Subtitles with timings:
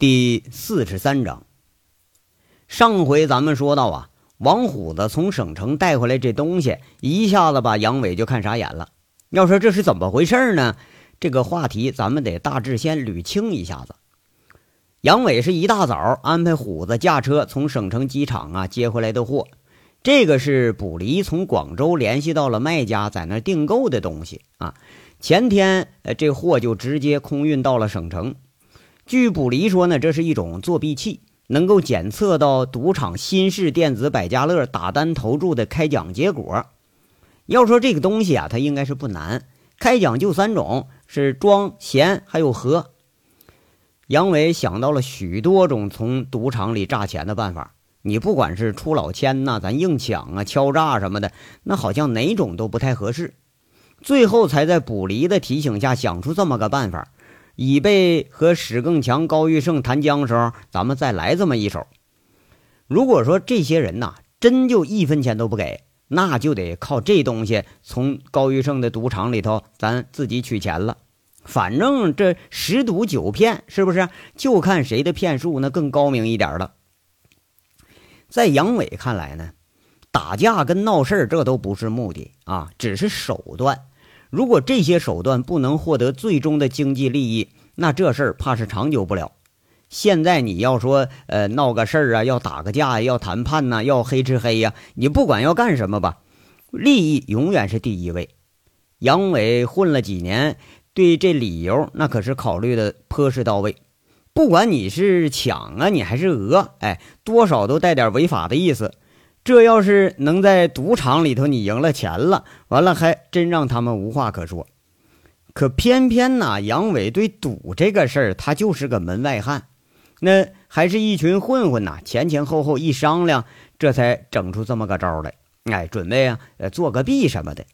[0.00, 1.44] 第四十三章。
[2.68, 8.88] 上回咱们说到啊，王虎子从省城带回来这东西，一下子把杨伟就看傻眼了。
[9.28, 10.74] 要说这是怎么回事呢？
[11.20, 13.94] 这个话题咱们得大致先捋清一下子。
[15.02, 19.48] 杨伟是一大早安排虎子驾车从省城机场啊接回来的货，
[20.02, 24.72] 这个是卜离从广州联系到了卖家，在那订购的东西啊。
[25.20, 28.36] 前天呃，这货就直接空运到了省城。
[29.10, 36.66] 据卜离说呢，这是一种作弊器，能够检测到赌场新式电子百家乐打单投注的开奖结果。
[37.46, 39.46] 要说这个东西啊，它应该是不难，
[39.80, 42.92] 开奖就三种，是庄、闲还有和。
[44.06, 51.32] 杨伟想到了许多种从赌场里诈钱的办法，你不管是出老千呐，咱硬抢啊、敲诈什么的，
[51.64, 53.34] 那好像哪种都不太合适。
[54.00, 57.10] 最后才在卜离的提醒下想出这么个办法。
[57.56, 61.86] 以备和史更强、高玉胜谈僵时候，咱们再来这么一手。
[62.86, 70.96] 如果说这些人呐，真就一分钱都不给，那就得靠这东西从高玉胜的赌场里头咱自己取钱了。
[71.44, 74.08] 反正这十赌九骗，是不是？
[74.36, 76.74] 就看谁的骗术那更高明一点了。
[78.28, 79.50] 在杨伟看来呢，
[80.10, 83.86] 打架跟闹事这都不是目的啊，只是手段。
[84.30, 89.32] 如果这些手段不能获得最终的经济利益，那这事儿怕是长久不了。
[89.88, 96.18] 现在你要说，呃，闹个事儿啊，要打个架呀，要谈判呐，要黑吃黑呀，你不管要干什么吧，
[96.70, 98.30] 利益永远是第一位。
[99.00, 100.58] 杨伟混了几年，
[100.94, 103.76] 对这理由那可是考虑的颇是到位。
[104.32, 108.92] 不管你是抢啊，你还是讹，哎，多少都带点违法的意思。
[109.42, 114.66] 这要是能在赌场里头你赢了钱了，完了还真让他们无话可说。
[115.54, 119.64] 可偏偏呐，杨伟对赌这个事儿他就是个门外汉，
[120.20, 123.46] 那还是一群混混呐，前前后后一商量，
[123.78, 125.32] 这才整出这么个招来。
[125.64, 127.64] 哎，准备啊，呃，做个弊什么的。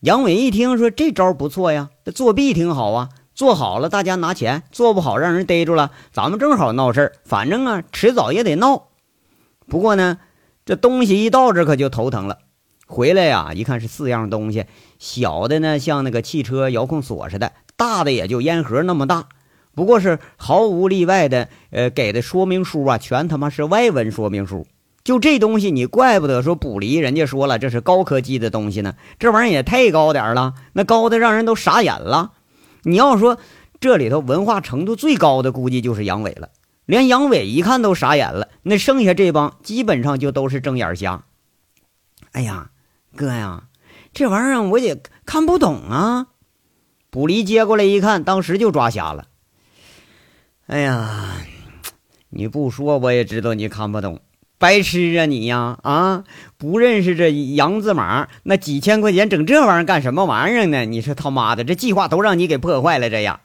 [0.00, 8.88] 杨伟一听说这招不错呀，这作弊挺好啊，做好了大家拿钱，做不好让人逮住了，咱们正好闹事儿，反正啊，迟早也得闹。
[9.66, 10.18] 不过呢。
[10.64, 12.38] 这东西一到这可就头疼了，
[12.86, 14.66] 回来呀一看是四样东西，
[14.98, 19.26] 小的呢像那个汽车遥控锁似的，大的也就烟盒那么大，
[19.74, 24.66] 不过是毫无例外的，呃给的说明书啊全他妈是外文说明书。
[25.02, 32.34] 就这东西，你怪不得说卜离人家说了这是高科技的东西呢，这玩意儿也太高点了，那高的让人都傻眼了。
[32.84, 33.38] 你要说
[33.80, 36.50] 这里头文化程度最高的，估计就是杨伟了。
[36.92, 41.24] 连杨伟一看都傻眼了，那剩下这帮基本上就都是睁眼瞎。
[42.32, 42.68] 哎呀，
[43.16, 43.62] 哥呀，
[44.12, 46.26] 这玩意儿我也看不懂啊！
[47.08, 49.28] 卜离接过来一看，当时就抓瞎了。
[50.66, 51.38] 哎呀，
[52.28, 54.20] 你不说我也知道你看不懂，
[54.58, 55.78] 白痴啊你呀！
[55.82, 56.24] 啊，
[56.58, 60.84] 不认识这洋字码，那几千块钱整这玩意儿干什么玩意儿呢？
[60.84, 63.40] 你说他妈的，这计划都让你给破坏了，这样。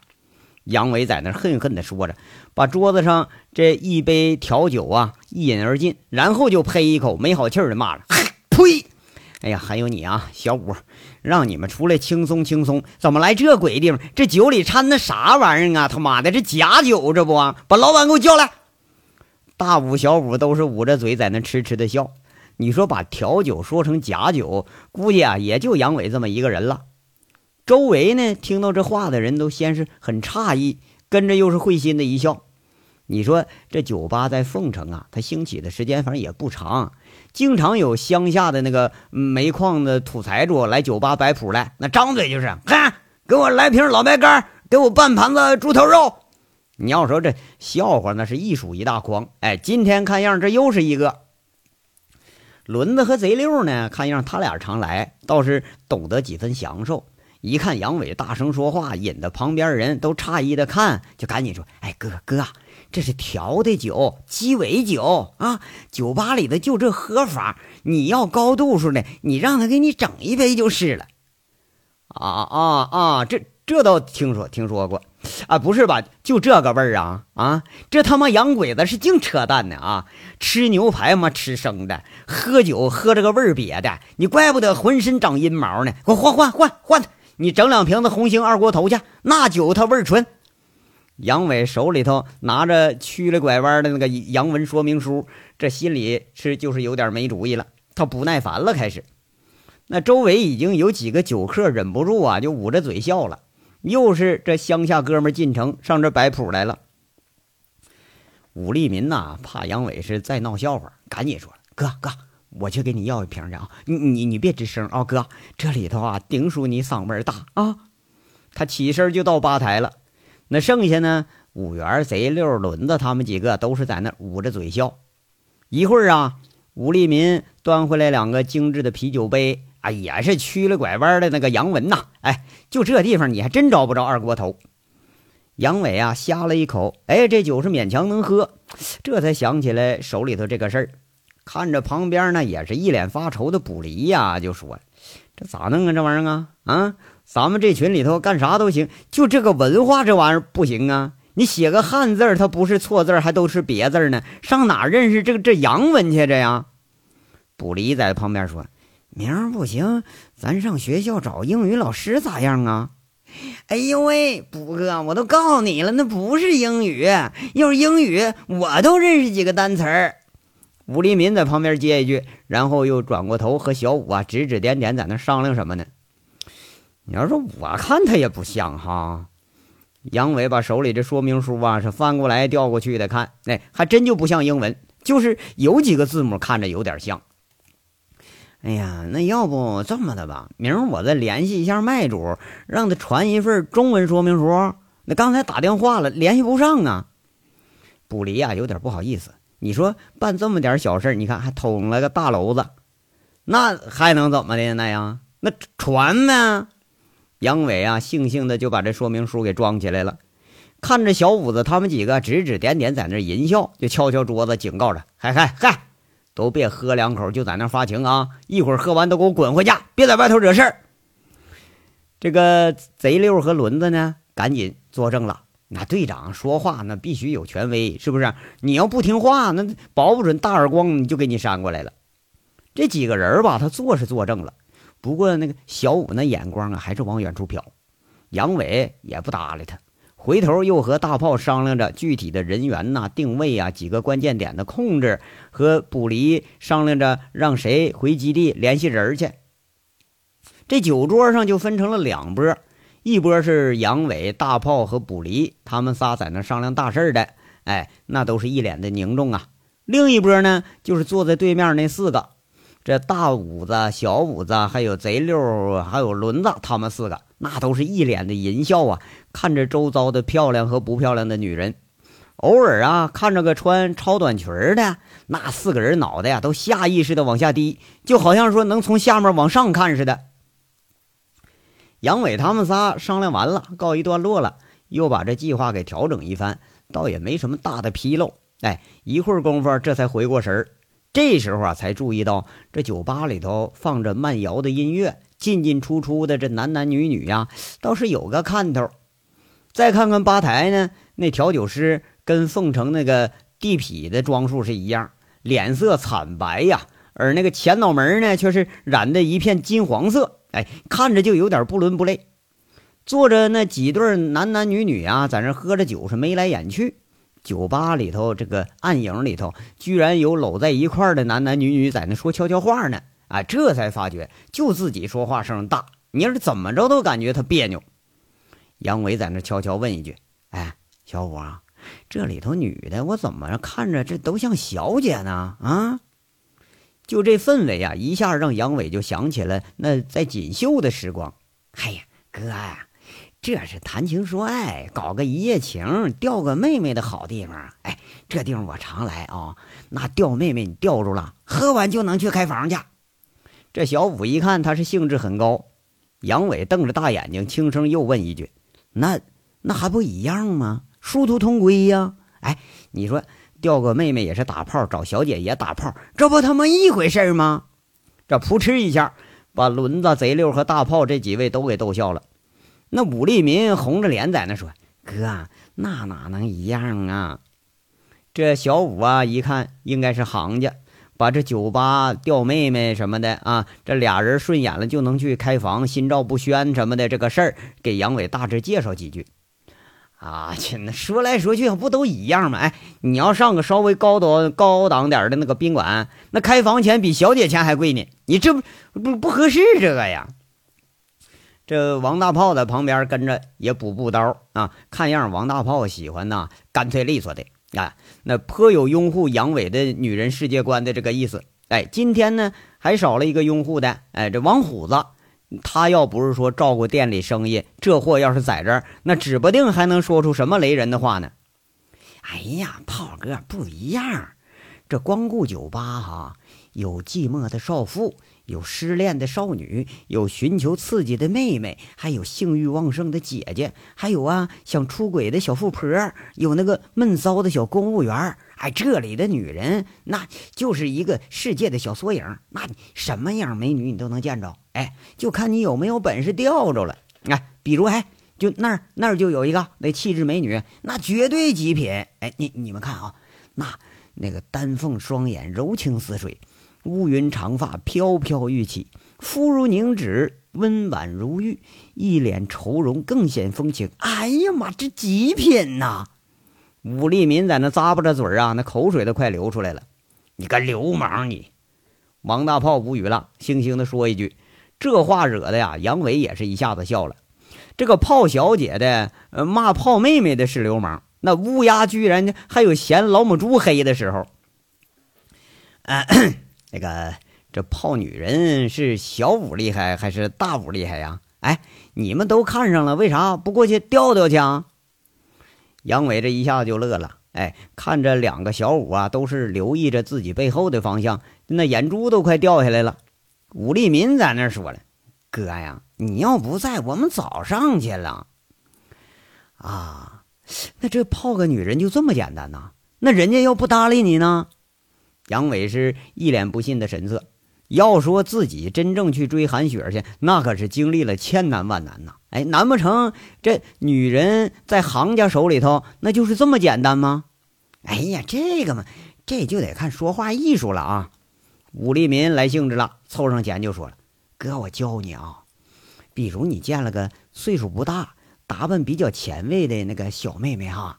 [0.68, 2.14] 杨伟在那恨恨地说着，
[2.54, 8.02] 把桌子上这一杯调酒啊一饮而尽，然后就呸一口，没好气儿的骂了
[8.50, 8.86] ：“呸！
[9.40, 10.74] 哎呀，还有你啊，小五，
[11.22, 14.00] 让你们出来轻松轻松，怎么来这鬼地方？
[14.14, 15.88] 这酒里掺的啥玩意儿啊？
[15.88, 17.34] 他妈的，这假酒这不？
[17.66, 18.50] 把老板给我叫来！”
[19.56, 22.10] 大五、小五都是捂着嘴在那痴痴的笑。
[22.58, 26.82] 你说把调酒说成假酒，估计啊也就杨伟这么一个人了。
[27.68, 30.78] 周围呢，听到这话的人都先是很诧异，
[31.10, 32.44] 跟着又是会心的一笑。
[33.04, 36.92] 你说这酒吧在凤城啊，它兴起的时间反正也不长，
[37.34, 42.94] 经常有乡下的那个煤矿的土财主来酒吧摆谱来，那张嘴就是：看，
[43.26, 46.14] 给我来瓶老白干，给我半盘子猪头肉。
[46.76, 49.28] 你要说这笑话，那是一数一大筐。
[49.40, 51.18] 哎，今天看样这又是一个。
[52.64, 57.04] 轮子和贼六呢，看样他俩常来，倒是懂得几分享受。
[57.40, 62.44] 一看杨伟大声说话，引得旁边人都诧异的看，就赶紧说：“哎，哥哥，
[62.90, 65.60] 这是调的酒，鸡尾酒啊！
[65.92, 71.06] 酒吧里的就这喝法，你要高度数的，你让他给你整一杯就是了。”
[72.08, 73.24] 啊啊啊！
[73.24, 75.02] 这这倒听说听说过
[75.46, 75.60] 啊？
[75.60, 76.02] 不是吧？
[76.24, 77.62] 就这个味儿啊啊！
[77.88, 80.06] 这他妈洋鬼子是净扯淡呢啊！
[80.40, 85.92] 吃牛排嘛，吃生的；喝酒喝这个味儿瘪的，你怪不得浑身长阴毛呢！
[86.04, 87.08] 给我换换换换他！
[87.38, 90.26] 你整两瓶子红星二锅头去，那酒它味儿纯。
[91.16, 95.26] 杨伟手里头拿着曲了拐弯的那个洋文说明书，
[95.58, 97.66] 这心里是就是有点没主意了。
[97.94, 99.02] 他不耐烦了，开始。
[99.88, 103.40] 那周围已经有几个酒客忍不住啊，就捂着嘴笑了。
[103.82, 106.80] 又是这乡下哥们进城上这摆谱来了。
[108.52, 112.10] 武立民呐，怕杨伟是再闹笑话，赶紧说：“哥哥，
[112.60, 113.68] 我去给你要一瓶去啊！
[113.86, 115.26] 你你你别吱声啊，哥，
[115.56, 117.76] 这里头啊，顶属你嗓门大啊！”
[118.54, 119.92] 他起身就到吧台了。
[120.48, 124.98] 那剩下呢，五元、贼六、轮子他们几个都是在那捂着嘴笑。
[125.68, 126.36] 一会儿啊，
[126.74, 132.06] 武立民端回来两个精致的啤酒杯，啊，也是曲了拐弯的那个杨文呐。
[132.22, 134.58] 哎，就这地方你还真找不着二锅头。
[135.56, 138.50] 杨伟啊，呷了一口，哎，这酒是勉强能喝，
[139.02, 140.90] 这才想起来手里头这个事儿。
[141.50, 144.78] 看着旁边呢，也是一脸发愁的卜离呀，就说
[145.34, 145.94] ：“这咋弄啊？
[145.94, 151.12] 这玩意儿啊，啊，咱们这群里头干啥都行，就这个文化这玩意儿不行啊！
[151.32, 156.26] 你写个汉字它不是错字，还都是别字呢，上哪认识这个这洋文去？
[156.26, 156.66] 这呀？”
[157.56, 158.66] 卜离在旁边说
[159.08, 160.02] ：“明儿不行，
[160.36, 162.90] 咱上学校找英语老师咋样啊？”
[163.68, 167.04] 哎呦喂，卜哥，我都告诉你了，那不是英语。
[167.54, 170.16] 要是英语，我都认识几个单词儿。
[170.88, 175.84] 武立民在旁边接一句，然后又转过头和小五啊指指点点，在那商量什么呢？
[177.04, 179.26] 你要说我看他也不像哈。
[180.02, 187.20] 杨伟把手里这说明书啊是翻过来调过去的看，哎，还真就不像英文，就是有几个字母看着有点像。
[188.62, 194.72] 哎呀，那要不这么的吧，明儿我再联系一下卖主，让他传一份中文说明书。
[195.04, 197.08] 那刚才打电话了，联系不上啊。
[198.08, 199.32] 卜离啊，有点不好意思。
[199.60, 202.66] 你说办这么点小事，你看还捅了个大娄子，
[203.44, 205.20] 那还能怎么的那样？
[205.40, 206.68] 那传呢。
[207.40, 210.18] 杨伟啊，悻悻的就把这说明书给装起来了，
[210.80, 215.84] 看着小五子他们几个指指点点在那淫笑，就敲敲桌子警告着：“嗨嗨嗨！”
[216.34, 218.28] 都别喝两口就在那发情啊！
[218.46, 220.80] 一会儿喝完都给我滚回家，别在外头惹事儿。
[222.20, 225.42] 这个贼六和轮子呢，赶紧作证了。
[225.68, 228.34] 那队长说话那必须有权威，是不是？
[228.60, 231.92] 你要不听话，那保不准大耳光就给你扇过来了。
[232.74, 234.54] 这几个人吧，他做是坐正了，
[235.00, 237.60] 不过那个小五那眼光啊，还是往远处瞟。
[238.30, 239.78] 杨伟也不搭理他。
[240.20, 249.30] 回头又和大炮商量着具体的人员呐、定位啊、几个关键点的控制，和卜离商量着让谁回基地联系人去。
[250.66, 252.58] 这酒桌上就分成了两波，
[253.10, 257.30] 一波是杨伟、大炮和卜离他们仨在那商量大事的，
[257.64, 259.46] 哎，那都是一脸的凝重啊。
[259.86, 262.28] 另一波呢，就是坐在对面那四个，
[262.84, 267.22] 这大五子、小五子，还有贼六，还有轮子，他们四个。
[267.38, 268.98] 那都是一脸的淫笑啊，
[269.32, 271.76] 看着周遭的漂亮和不漂亮的女人，
[272.36, 280.27] 偶尔啊看着个穿超短裙的，那四个人脑袋呀都下意识的往下低，就好像说能从下面往上看似的。
[282.00, 286.60] 杨伟他们仨商量完了，告一段落了，又把这计划给调整一番，
[286.92, 288.34] 倒也没什么大的纰漏。
[288.60, 290.68] 哎，一会儿功夫，这才回过神儿，
[291.12, 295.20] 这时候啊才注意到这酒吧里头放着慢摇的音乐。
[295.38, 297.46] 进进出出的这男男女女呀，
[297.80, 298.90] 倒是有个看头。
[299.72, 303.30] 再看看吧台呢，那调酒师跟凤城那个
[303.60, 312.26] 地痞的装束是一样，脸色惨白呀，而那个前脑门呢，却是染的一片金黄色，哎，看着就有点不伦不类。
[313.06, 316.96] 坐着那几对男男女女啊，在那喝着酒，是眉来眼去。
[317.42, 323.00] 酒吧里头这个暗影里头，居然有搂在一块的男男女女在那说悄悄话呢。
[323.28, 327.82] 啊，这才发觉就自己说话声大，你要是怎么着都感觉他别扭。
[328.78, 330.16] 杨伟在那悄悄问一句
[330.50, 331.62] ：“哎，小五啊，
[332.08, 335.56] 这里头女的我怎么看着这都像小姐呢？
[335.60, 336.00] 啊？”
[337.08, 341.34] 就这氛围啊，一下让杨伟就想起了那在锦绣的时光。
[341.72, 342.86] 哎呀，哥呀，
[343.40, 347.72] 这是谈情说爱，搞个一夜情，钓个妹妹的好地方。
[347.80, 347.98] 哎，
[348.28, 349.56] 这地方我常来啊。
[349.88, 352.76] 那钓妹妹你钓住了，喝完就能去开房去。
[353.72, 355.64] 这小五一看他是兴致很高，
[356.20, 358.50] 杨伟瞪着大眼睛，轻声又问一句
[358.92, 359.18] ：“那
[359.62, 360.82] 那还不一样吗？
[361.00, 362.16] 殊途同归呀！
[362.40, 362.58] 哎，
[362.90, 363.22] 你说
[363.60, 367.64] 钓个妹妹也是打炮，找小姐也打炮，这不他妈一回事吗？”
[368.28, 369.14] 这扑哧一下，
[369.54, 372.22] 把轮子、贼六和大炮这几位都给逗笑了。
[372.90, 374.70] 那武立民红着脸在那说
[375.04, 377.40] ：“哥，那哪能一样啊？”
[378.34, 380.74] 这小五啊，一看应该是行家。
[381.16, 389.26] 把这酒吧钓妹妹什么的啊，这俩人顺眼了就能去开房，心照不宣什么的这个事儿，给杨伟大致介绍几句。
[390.18, 392.58] 啊，亲，那说来说去不都一样吗？
[392.58, 400.28] 哎，你要上个稍微高端高档点的那个宾馆，那开房钱比小姐钱还贵呢，你这不不不合适这个呀？
[401.66, 407.44] 这王大炮在旁边跟着也补补刀啊，看样王大炮喜欢呐，干脆利索的。
[407.72, 411.44] 啊，那颇有拥护杨伟的女人世界观的这个意思。
[411.68, 415.04] 哎，今天呢还少了一个拥护的，哎，这王虎子，
[415.62, 421.32] 他要不是说照顾店里生意，这货要是在这儿，那指不定还能说出什么雷人的话呢。
[422.22, 424.28] 哎呀，炮哥不一样，
[424.88, 426.36] 这光顾酒吧哈，
[426.72, 428.16] 有寂寞的少妇。
[428.46, 435.86] 有失恋的少女，有寻求刺激的妹妹，还有性欲旺盛的姐姐，还有啊想出轨的小富婆，
[436.34, 438.38] 有那个闷骚的小公务员。
[438.56, 444.56] 哎，这里的女人那就是一个世界的小缩影，那什么样美女你都能见着。
[444.72, 446.96] 哎，就看你有没有本事钓着了。
[447.24, 448.06] 哎，比如哎，
[448.38, 451.90] 就那儿那儿就有一个那气质美女，那绝对极品。
[452.20, 453.14] 哎，你你们看啊，
[453.56, 453.78] 那
[454.20, 456.38] 那个丹凤双眼，柔情似水。
[456.84, 461.60] 乌云长发飘飘欲起，肤如凝脂，温婉如玉，
[461.94, 463.90] 一脸愁容更显风情。
[463.98, 466.06] 哎呀妈，这极品呐！
[466.82, 469.82] 武立民在那咂巴着嘴啊，那口水都快流出来了。
[470.36, 471.50] 你个流氓你！
[472.22, 474.36] 王大炮无语了，悻悻地说一句
[474.80, 477.16] ：“这话惹的呀！”杨伟也是一下子笑了。
[477.76, 484.26] 这个炮小姐的骂炮妹妹的是流氓，那乌鸦居然还有嫌老母猪黑的时候。
[485.82, 486.04] 嗯。
[486.70, 487.14] 那个，
[487.50, 491.20] 这泡女人是小五厉害还是大五厉害呀？
[491.40, 491.60] 哎，
[491.94, 494.36] 你们都看上了，为啥不过去钓钓去？
[494.36, 494.66] 啊？
[495.84, 502.98] 杨伟这一下就乐了，哎，看着两个小五啊，都是留意着自己背后的方向，那眼珠都快掉下来了。
[503.54, 504.80] 武立民在那说了
[505.30, 508.26] ：“哥呀，你要不在，我们早上去了。”
[509.56, 510.17] 啊，
[510.80, 512.70] 那这泡个女人就这么简单呐？
[513.00, 514.48] 那人家要不搭理你呢？
[515.28, 517.24] 杨伟是一脸不信的神色。
[517.68, 522.14] 要说自己真正去追韩雪去，那可是经历了千难万难呐！
[522.30, 523.12] 哎，难不成
[523.42, 527.24] 这女人在行家手里头，那就是这么简单吗？
[527.82, 528.86] 哎呀，这个嘛，
[529.26, 531.10] 这就得看说话艺术了啊！
[531.74, 533.98] 武立民来兴致了，凑上前就说了
[534.38, 535.40] ：“哥，我教你啊，
[536.14, 538.14] 比如你见了个岁数不大、
[538.48, 540.98] 打扮比较前卫的那个小妹妹哈，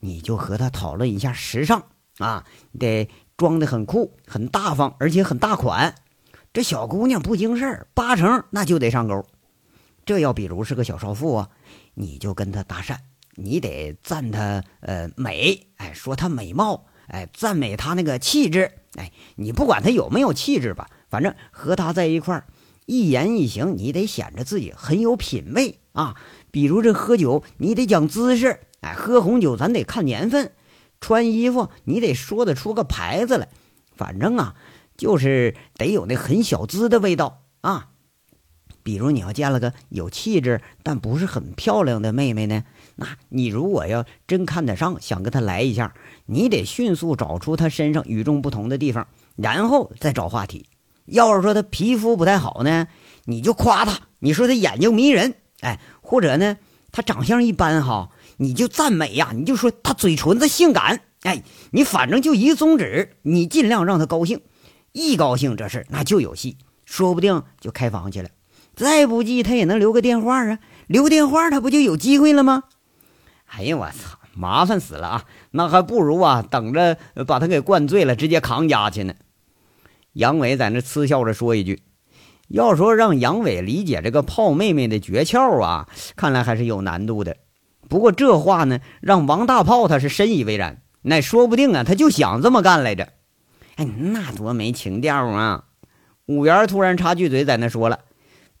[0.00, 1.84] 你就和她讨论一下时尚
[2.18, 2.44] 啊，
[2.78, 5.94] 得。”装的很酷，很大方，而且很大款。
[6.52, 9.24] 这小姑娘不经事儿，八成那就得上钩。
[10.04, 11.48] 这要比如是个小少妇啊，
[11.94, 12.96] 你就跟她搭讪，
[13.36, 22.44] 你得赞她呃美，哎，说她美貌，哎，赞美她那个气质，哎，你不管她有没有气质吧，反正和她在一块儿，
[22.86, 26.16] 一言一行你得显着自己很有品位啊。
[26.50, 30.52] 比如这喝酒，你得讲姿势，哎，喝红酒咱得看年份。
[31.00, 33.48] 穿衣服你得说得出个牌子来，
[33.94, 34.56] 反正啊，
[34.96, 37.90] 就是得有那很小资的味道啊。
[38.82, 42.64] 比如你要见了个有气质但不是很漂亮的妹妹呢，
[42.96, 45.94] 那你如果要真看得上，想跟她来一下，
[46.26, 50.66] 你得迅速找出她身上与众不同的地方，然后再找话题。
[51.04, 52.88] 要是说她皮肤不太好呢，
[53.24, 55.78] 你就夸她，你说她眼睛迷人，哎，
[56.08, 56.56] 或者呢，
[56.90, 58.08] 他长相一般哈。
[58.38, 64.40] 你就赞美呀，你就说他嘴唇子性感，哎，你反正就一个宗旨，你尽量让他高兴，
[64.92, 68.30] 一高兴这事那就有戏，说不定就开房去了。
[68.74, 72.62] 再不济他也能留个电话啊，留电话他不就有机会了吗？
[73.46, 75.24] 哎呀，我操，麻烦死了啊！
[75.50, 76.96] 那还不如啊，等着
[77.26, 79.14] 把他给灌醉了，直接扛家去呢。
[80.12, 81.82] 杨伟在那嗤笑着说一句
[82.48, 87.36] ：“要说让杨伟理解这个泡妹妹的诀窍啊，看来还是有难度的。”
[87.88, 90.82] 不过这话呢，让王大炮他是深以为然。
[91.00, 93.08] 那说不定啊，他就想这么干来着。
[93.76, 95.64] 哎，那多没情调啊！
[96.26, 98.00] 五元突然插句嘴，在那说了：“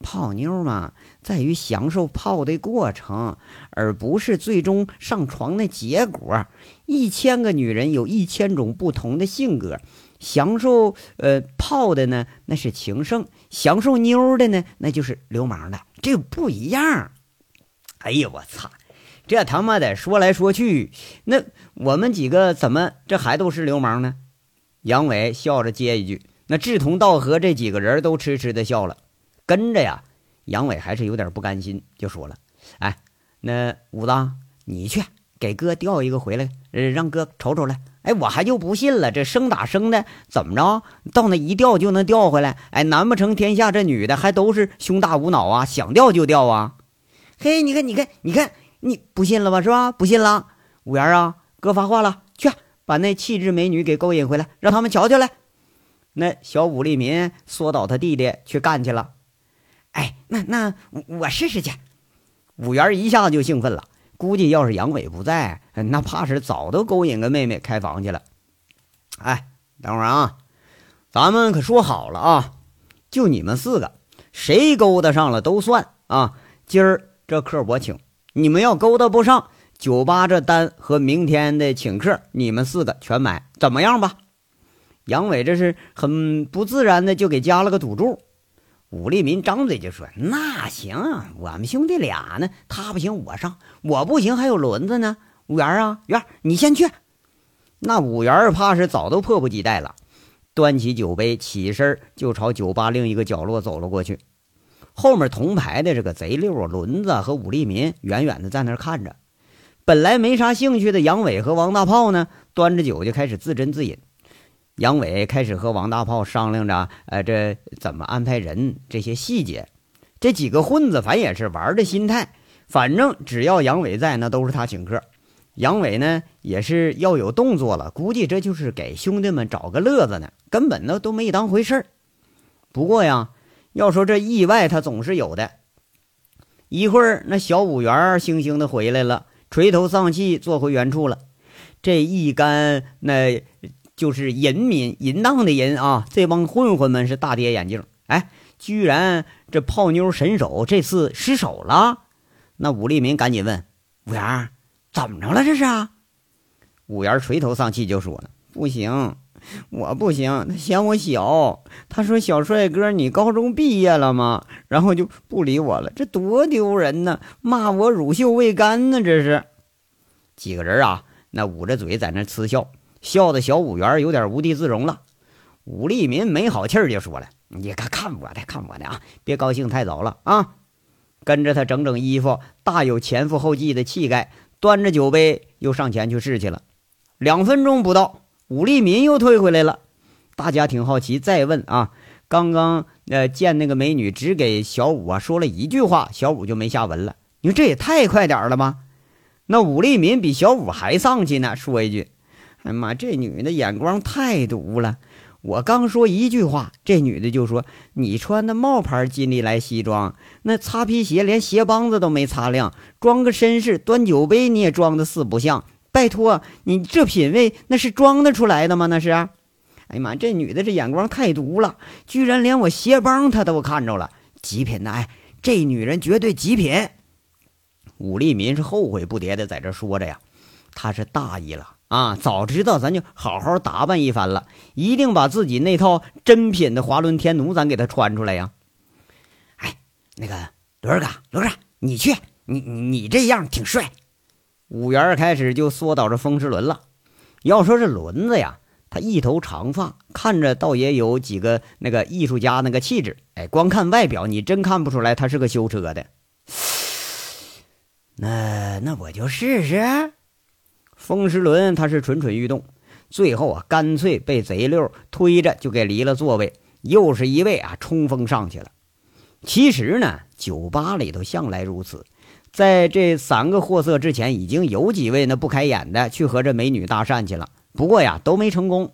[0.00, 3.36] 泡妞嘛，在于享受泡的过程，
[3.70, 6.46] 而不是最终上床的结果。
[6.86, 9.78] 一千个女人有一千种不同的性格，
[10.18, 17.12] 享受呃泡的呢，那是情圣；享受妞的呢，那就是流氓的，这不一样。”
[17.98, 18.70] 哎呀，我操！
[19.26, 20.90] 这他妈的说来说去，
[21.24, 21.42] 那
[21.74, 24.14] 我们几个怎么这还都是流氓呢？
[24.82, 26.22] 杨伟笑着接一句。
[26.46, 28.96] 那志同道合这几个人都痴痴的笑了。
[29.44, 30.02] 跟着呀，
[30.46, 32.36] 杨伟还是有点不甘心，就说了
[32.80, 32.96] ：“哎，
[33.40, 35.02] 那武大，你去
[35.38, 37.80] 给哥调一个回来，呃，让哥瞅瞅来。
[38.08, 42.56] 哎，我还就不信了，这生打生的怎么着，到那一掉就能掉回来？
[42.70, 45.64] 哎，难不成天下这女的还都是胸大无脑啊？
[45.64, 46.74] 想掉就掉啊？
[47.38, 48.50] 嘿，你看，你看，你看。”
[48.80, 49.60] 你不信了吧？
[49.60, 49.90] 是吧？
[49.90, 50.46] 不信了，
[50.84, 52.48] 五元啊，哥发话了，去
[52.84, 55.30] 把那气质美女给勾引回来，让他们瞧瞧来。
[56.12, 59.14] 那小武立民缩倒他弟弟去干去了。
[59.90, 60.74] 哎，那那
[61.08, 61.72] 我试试去。
[62.54, 63.82] 五元一下子就兴奋了，
[64.18, 68.22] 估计要是杨伟不在，那怕是早都勾引个妹妹开房去了。
[69.18, 69.46] 哎，
[69.80, 70.38] 等会儿啊，
[71.10, 72.52] 咱们可说好了啊，
[73.10, 73.92] 就你们四个，
[74.32, 76.34] 谁勾搭上了都算啊。
[76.66, 77.96] 今儿这客我请，
[78.32, 79.48] 你们要勾搭不上，
[79.78, 84.18] 酒吧这单和明天的请客，你们四个全买，怎么样吧？
[85.06, 88.20] 杨伟这是很不自然的就给加了个赌注。
[88.90, 90.96] 武立民张嘴就说：“那行，
[91.38, 95.18] 我们兄弟俩呢，他不行我上，我不行还有轮子呢。
[95.48, 96.88] 五元啊，元你先去。”
[97.80, 99.94] 那五元怕是早都迫不及待了，
[100.54, 104.18] 端起酒杯，起身就朝酒吧另一个角落走了过去。
[104.94, 109.16] 后面同排的这个贼六啊，轮子和武立民远远的在那看着。
[109.84, 113.98] 本来没啥兴趣的杨伟和王大炮呢，端着酒就开始自斟自饮。
[114.78, 119.66] 杨伟开始和王大炮商量着，呃，这怎么安排人这些细节。
[120.20, 122.32] 这几个混子反也是玩的心态，
[122.68, 125.02] 反正只要杨伟在，那都是他请客。
[125.54, 131.86] 杨伟呢也是要有动作了，估计这就是给兄弟们找个乐子呢，根本呢都没当回事儿。
[132.70, 133.30] 不过呀，
[133.72, 135.50] 要说这意外，他总是有的。
[136.68, 141.18] 一会儿，那小五元悻悻的回来了，垂头丧气坐回原处了。
[141.82, 143.42] 这一干那。
[143.98, 146.06] 就是淫民淫荡的淫啊！
[146.08, 152.04] 这帮混混们是大跌眼镜，哎，居然这泡妞神手这次失手了。
[152.58, 153.64] 那武立民赶紧问
[154.06, 154.50] 五元
[154.92, 155.42] 怎么着了？
[155.42, 155.64] 这是？
[156.86, 159.16] 五元垂头丧气就说了：“不行，
[159.70, 161.64] 我不行，他嫌我小。
[161.88, 164.46] 他说小帅哥，你高中毕业了吗？
[164.68, 167.18] 然后就不理我了，这多丢人呢！
[167.40, 169.42] 骂我乳臭未干呢，这是。
[170.36, 175.02] 几个人啊，那捂着嘴在那嗤笑。”笑的小五元有点无地自容了，
[175.64, 180.54] 武立民没好气儿就说了：“你看看我的，看我的啊，别高兴太早了啊！”
[181.24, 186.62] 跟着他整整衣服，大有前赴后继的气概，端着酒杯又上前去试去了。
[187.18, 189.80] 两分钟不到，武立民又退回来了。
[190.36, 191.90] 大家挺好奇，再问啊，
[192.28, 197.16] 刚刚呃见那个美女，只给小五啊说了一句话，小五就没下文了。
[197.40, 198.78] 你说这也太快点了吗？
[199.46, 202.10] 那武立民比小五还丧气呢，说一句。
[202.68, 204.98] 哎妈，这女的眼光太毒了！
[205.40, 215.64] 我刚说一句话，这女的就说：“你穿的冒牌金利来西装，那擦皮鞋连鞋帮子都没擦亮，装个绅士端酒杯你也装的四不像。
[215.90, 218.84] 拜托，你这品味那是装得出来的吗？
[218.84, 219.08] 那是？
[219.12, 224.10] 哎呀妈，这女的这眼光太毒了，居然连我鞋帮她都看着了，
[224.42, 224.90] 极品的！
[224.90, 225.08] 哎，
[225.40, 226.90] 这女人绝对极品！
[227.96, 230.20] 武立民是后悔不迭的在这说着呀，
[230.74, 231.77] 他是大意了。
[231.88, 238.50] 啊，早知道咱就好好打扮一番了，一定把自己那套真品的华伦天奴咱给他穿出来呀！
[239.56, 239.78] 哎，
[240.16, 240.50] 那个
[240.82, 241.48] 罗二哥，罗哥，
[241.78, 243.90] 你去，你你这样挺帅。
[244.68, 246.82] 五元开始就缩导着风驰轮了。
[247.42, 248.58] 要说这轮子呀，
[248.90, 253.16] 他一头长发，看着倒也有几个那个艺术家那个气质。
[253.32, 256.06] 哎，光看外表，你真看不出来他是个修车的。
[258.20, 260.12] 那那我就试试。
[261.08, 262.62] 风石轮他是蠢蠢欲动，
[263.08, 268.66] 最后啊，干脆被贼六推着就给离了座位，又是一位啊冲锋上去了。
[269.40, 272.04] 其实呢，酒吧里头向来如此，
[272.52, 278.92] 在这三个货色之前，已经有几位那不开眼的去和这美女搭讪去了，不过呀都没成功。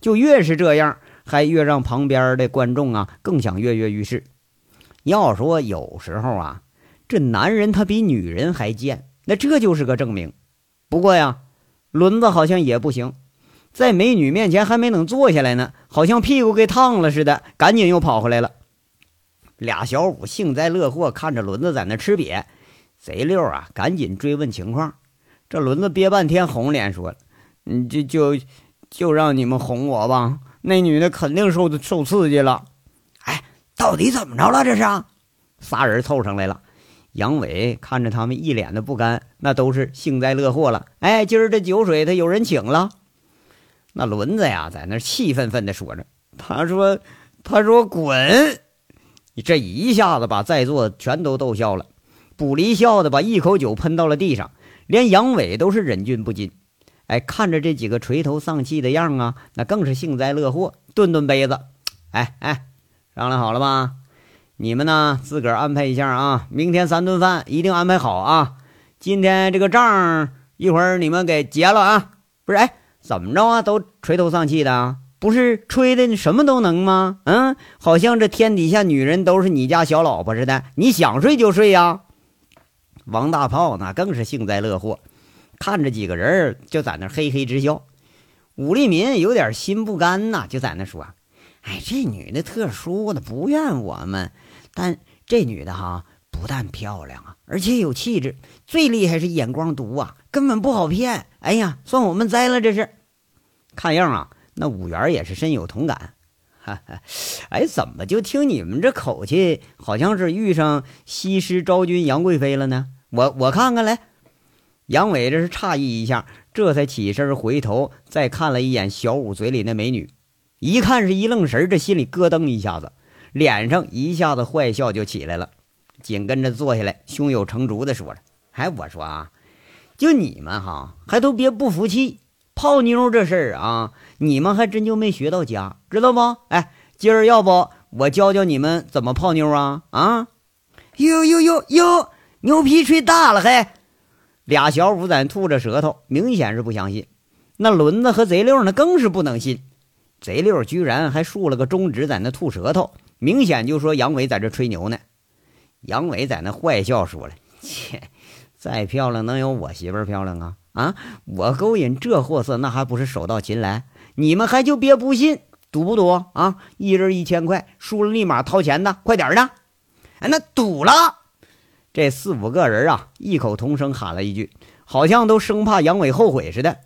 [0.00, 4.22] 就越是这样，还越让旁边的观众啊更想跃跃欲试。
[5.02, 6.62] 要说有时候啊，
[7.08, 10.32] 这男人他比女人还贱，那这就是个证明。
[10.88, 11.38] 不过呀。
[11.96, 13.14] 轮子好像也不行，
[13.72, 18.52] 在美女面前还没等坐下来呢，好像屁股给烫了似的，赶紧又跑回来了。
[19.56, 22.44] 俩小五幸灾乐祸看着轮子在那吃瘪，
[22.98, 24.94] 贼溜啊，赶紧追问情况。
[25.48, 27.14] 这轮子憋半天红脸说
[27.64, 28.44] ：“你就就
[28.90, 32.64] 就让你们哄我吧，那女的肯定受受刺激了。”
[33.24, 33.42] 哎，
[33.76, 34.62] 到底怎么着了？
[34.62, 34.82] 这是？
[35.60, 36.60] 仨人凑上来了。
[37.16, 40.84] 杨伟看着他们一脸的不甘，那都是幸灾乐祸了。
[40.98, 42.90] 哎，今儿这酒水他有人请了。
[43.94, 46.04] 那轮子呀，在那气愤愤地说着
[46.36, 46.98] ：“他说，
[47.42, 48.60] 他说滚！”
[49.32, 51.86] 你这一下子把在座全都逗笑了，
[52.36, 54.50] 不离笑的把一口酒喷到了地上，
[54.86, 56.52] 连杨伟都是忍俊不禁。
[57.06, 61.60] 哎，看着这几个垂头丧气的样啊，那更是幸灾乐祸，顿顿杯子。
[62.10, 62.66] 哎哎，
[63.14, 63.94] 商量好了吧？
[64.58, 66.46] 你们呢，自个儿安排一下啊！
[66.48, 68.54] 明天三顿饭一定安排好啊！
[68.98, 72.12] 今天这个账一会儿你们给结了啊！
[72.46, 73.60] 不是，哎，怎么着啊？
[73.60, 77.18] 都垂头丧气的，不是吹的什么都能吗？
[77.24, 82.00] 嗯，好像这天底下女人都是你家小老婆似的，你想睡就睡呀！
[83.04, 85.00] 王大炮那更是幸灾乐祸，
[85.58, 87.82] 看着几个人就在那嘿嘿直笑。
[88.54, 91.08] 武立民有点心不甘呐，就在那说
[91.60, 94.32] ：“哎，这女的特殊的，不怨我们。
[94.76, 98.36] 但这女的哈，不但漂亮啊，而且有气质，
[98.66, 101.26] 最厉害是眼光毒啊，根本不好骗。
[101.40, 102.90] 哎呀，算我们栽了，这是。
[103.74, 106.12] 看样啊，那五元也是深有同感。
[106.62, 107.00] 哈哈，
[107.48, 112.86] 哎，怎么就听你们这口气，好像是遇上西施昭君杨贵妃了呢？
[113.10, 113.98] 我我看看来。
[114.86, 120.08] 杨伟这是诧异一下。”这才起身回头，再看了一眼小五嘴里那美女，
[120.58, 122.92] 一看是一愣神，这心里咯噔一下子，
[123.36, 125.50] 脸上一下子坏笑就起来了，
[126.00, 128.20] 紧跟着坐下来，胸有成竹的说着
[128.52, 129.30] ：“哎，我说啊，
[129.98, 132.20] 就你们哈，还都别不服气，
[132.54, 136.20] 泡妞这事儿啊，你们还真就没学到家，知道不？
[136.48, 139.82] 哎，今儿要不我教教你们怎么泡妞啊？
[139.90, 140.28] 啊，
[140.96, 142.08] 哟哟哟哟，
[142.40, 143.66] 牛皮吹大了嘿！”
[144.46, 147.06] 俩小五在吐着舌头，明显是不相信。
[147.58, 149.60] 那轮子和贼六呢，更是不能信。
[150.22, 154.98] 贼六居然还竖了个中指在那吐舌头，明显就说杨伟在这吹牛呢。
[155.80, 158.10] 杨伟在那坏笑说了：“切，
[158.56, 160.56] 再漂亮能有我媳妇漂亮啊？
[160.72, 163.84] 啊，我勾引这货色，那还不是手到擒来？
[164.16, 166.56] 你们还就别不信，赌不赌啊？
[166.76, 169.50] 一人一千块，输了立马掏钱的，快点的！
[170.18, 170.92] 哎，那赌了。”
[171.92, 174.50] 这四五个人啊，异口同声喊了一句，
[174.84, 176.78] 好像都生怕杨伟后悔似的。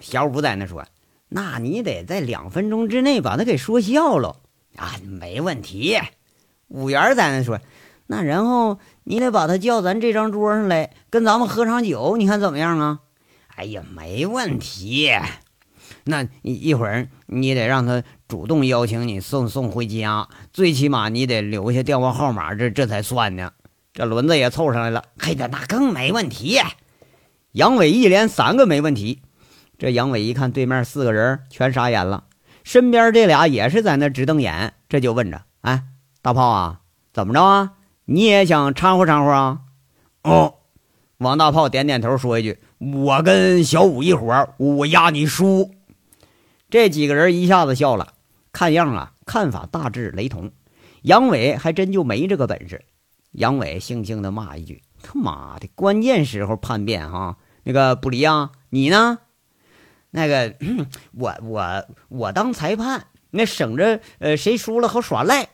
[0.00, 0.86] 小五在那说
[1.28, 4.40] ：“那你得在两分钟之内把他给说笑了
[4.76, 5.98] 啊，没问题。”
[6.68, 7.60] 五元在那说
[8.08, 13.00] ：“那然后你得把他叫咱这张桌上来，跟咱们喝场酒，你看怎么样啊？”
[13.56, 15.10] 哎呀，没问题。
[16.06, 23.52] 那一会儿你得让他主动邀请你送送回家，最起码你得留下电话号码，这这才算呢。
[23.92, 26.60] 这轮子也凑上来了，嘿，的那更没问题。
[27.52, 29.22] 杨伟一连三个没问题。
[29.78, 32.24] 这杨伟一看对面四个人全傻眼了，
[32.64, 35.84] 身边这俩也是在那直瞪眼，这就问着：“哎，
[36.22, 36.80] 大炮啊，
[37.12, 37.74] 怎么着啊？
[38.06, 39.60] 你也想掺和掺和啊？”
[40.24, 40.54] 哦，
[41.18, 45.72] 王大炮点点头，说一句：“我跟小五一伙，我压你输。”
[46.70, 48.14] 这几个人一下子笑了，
[48.50, 50.50] 看样啊，看法大致雷同。
[51.02, 52.84] 杨伟还真就没这个本事。
[53.32, 57.36] 杨伟悻悻地骂一句：“他妈的，关键时候叛变哈！
[57.64, 59.18] 那个不离啊，你呢？
[60.16, 60.54] 那个
[61.18, 65.48] 我我我当裁判，那省着呃谁输了好耍赖。”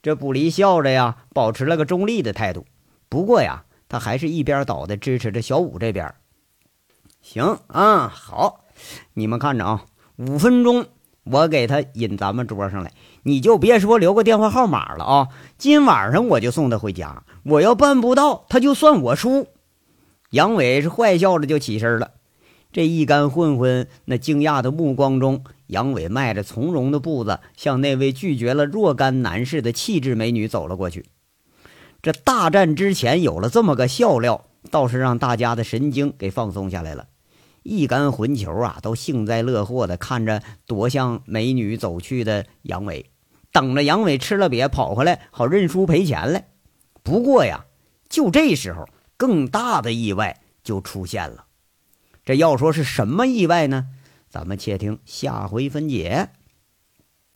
[0.00, 2.66] 这不离笑着呀，保持了个中立的态度。
[3.08, 6.14] 不过呀，他还是一边倒的支持着小五这边。
[7.20, 8.60] 行啊，好，
[9.14, 9.86] 你们看着啊，
[10.18, 10.86] 五分钟
[11.24, 12.92] 我给他引咱们桌上来。
[13.24, 15.28] 你就别说留个电话号码了啊！
[15.58, 17.24] 今晚上我就送他回家。
[17.42, 19.48] 我要办不到，他就算我输。
[20.30, 22.12] 杨伟是坏笑着就起身了。
[22.74, 31.06] 这一干混混那惊讶的目光中，杨伟迈着从容的步子向那位拒绝了若干男士的气质美女走了过去。
[32.02, 37.06] 这大战之前有了这么个笑料，倒是让大家的神经给放松下来了。
[37.62, 43.08] 一干混球啊，都幸灾乐祸地看着夺向美女走去的杨伟。
[43.52, 46.48] 等着杨伟吃了瘪跑回来，好认输赔钱来。
[47.04, 47.66] 不过呀，
[48.08, 51.43] 就这时候，更大的意外就出现了。
[52.24, 53.88] 这要说是什么意外呢？
[54.28, 56.30] 咱们且听下回分解。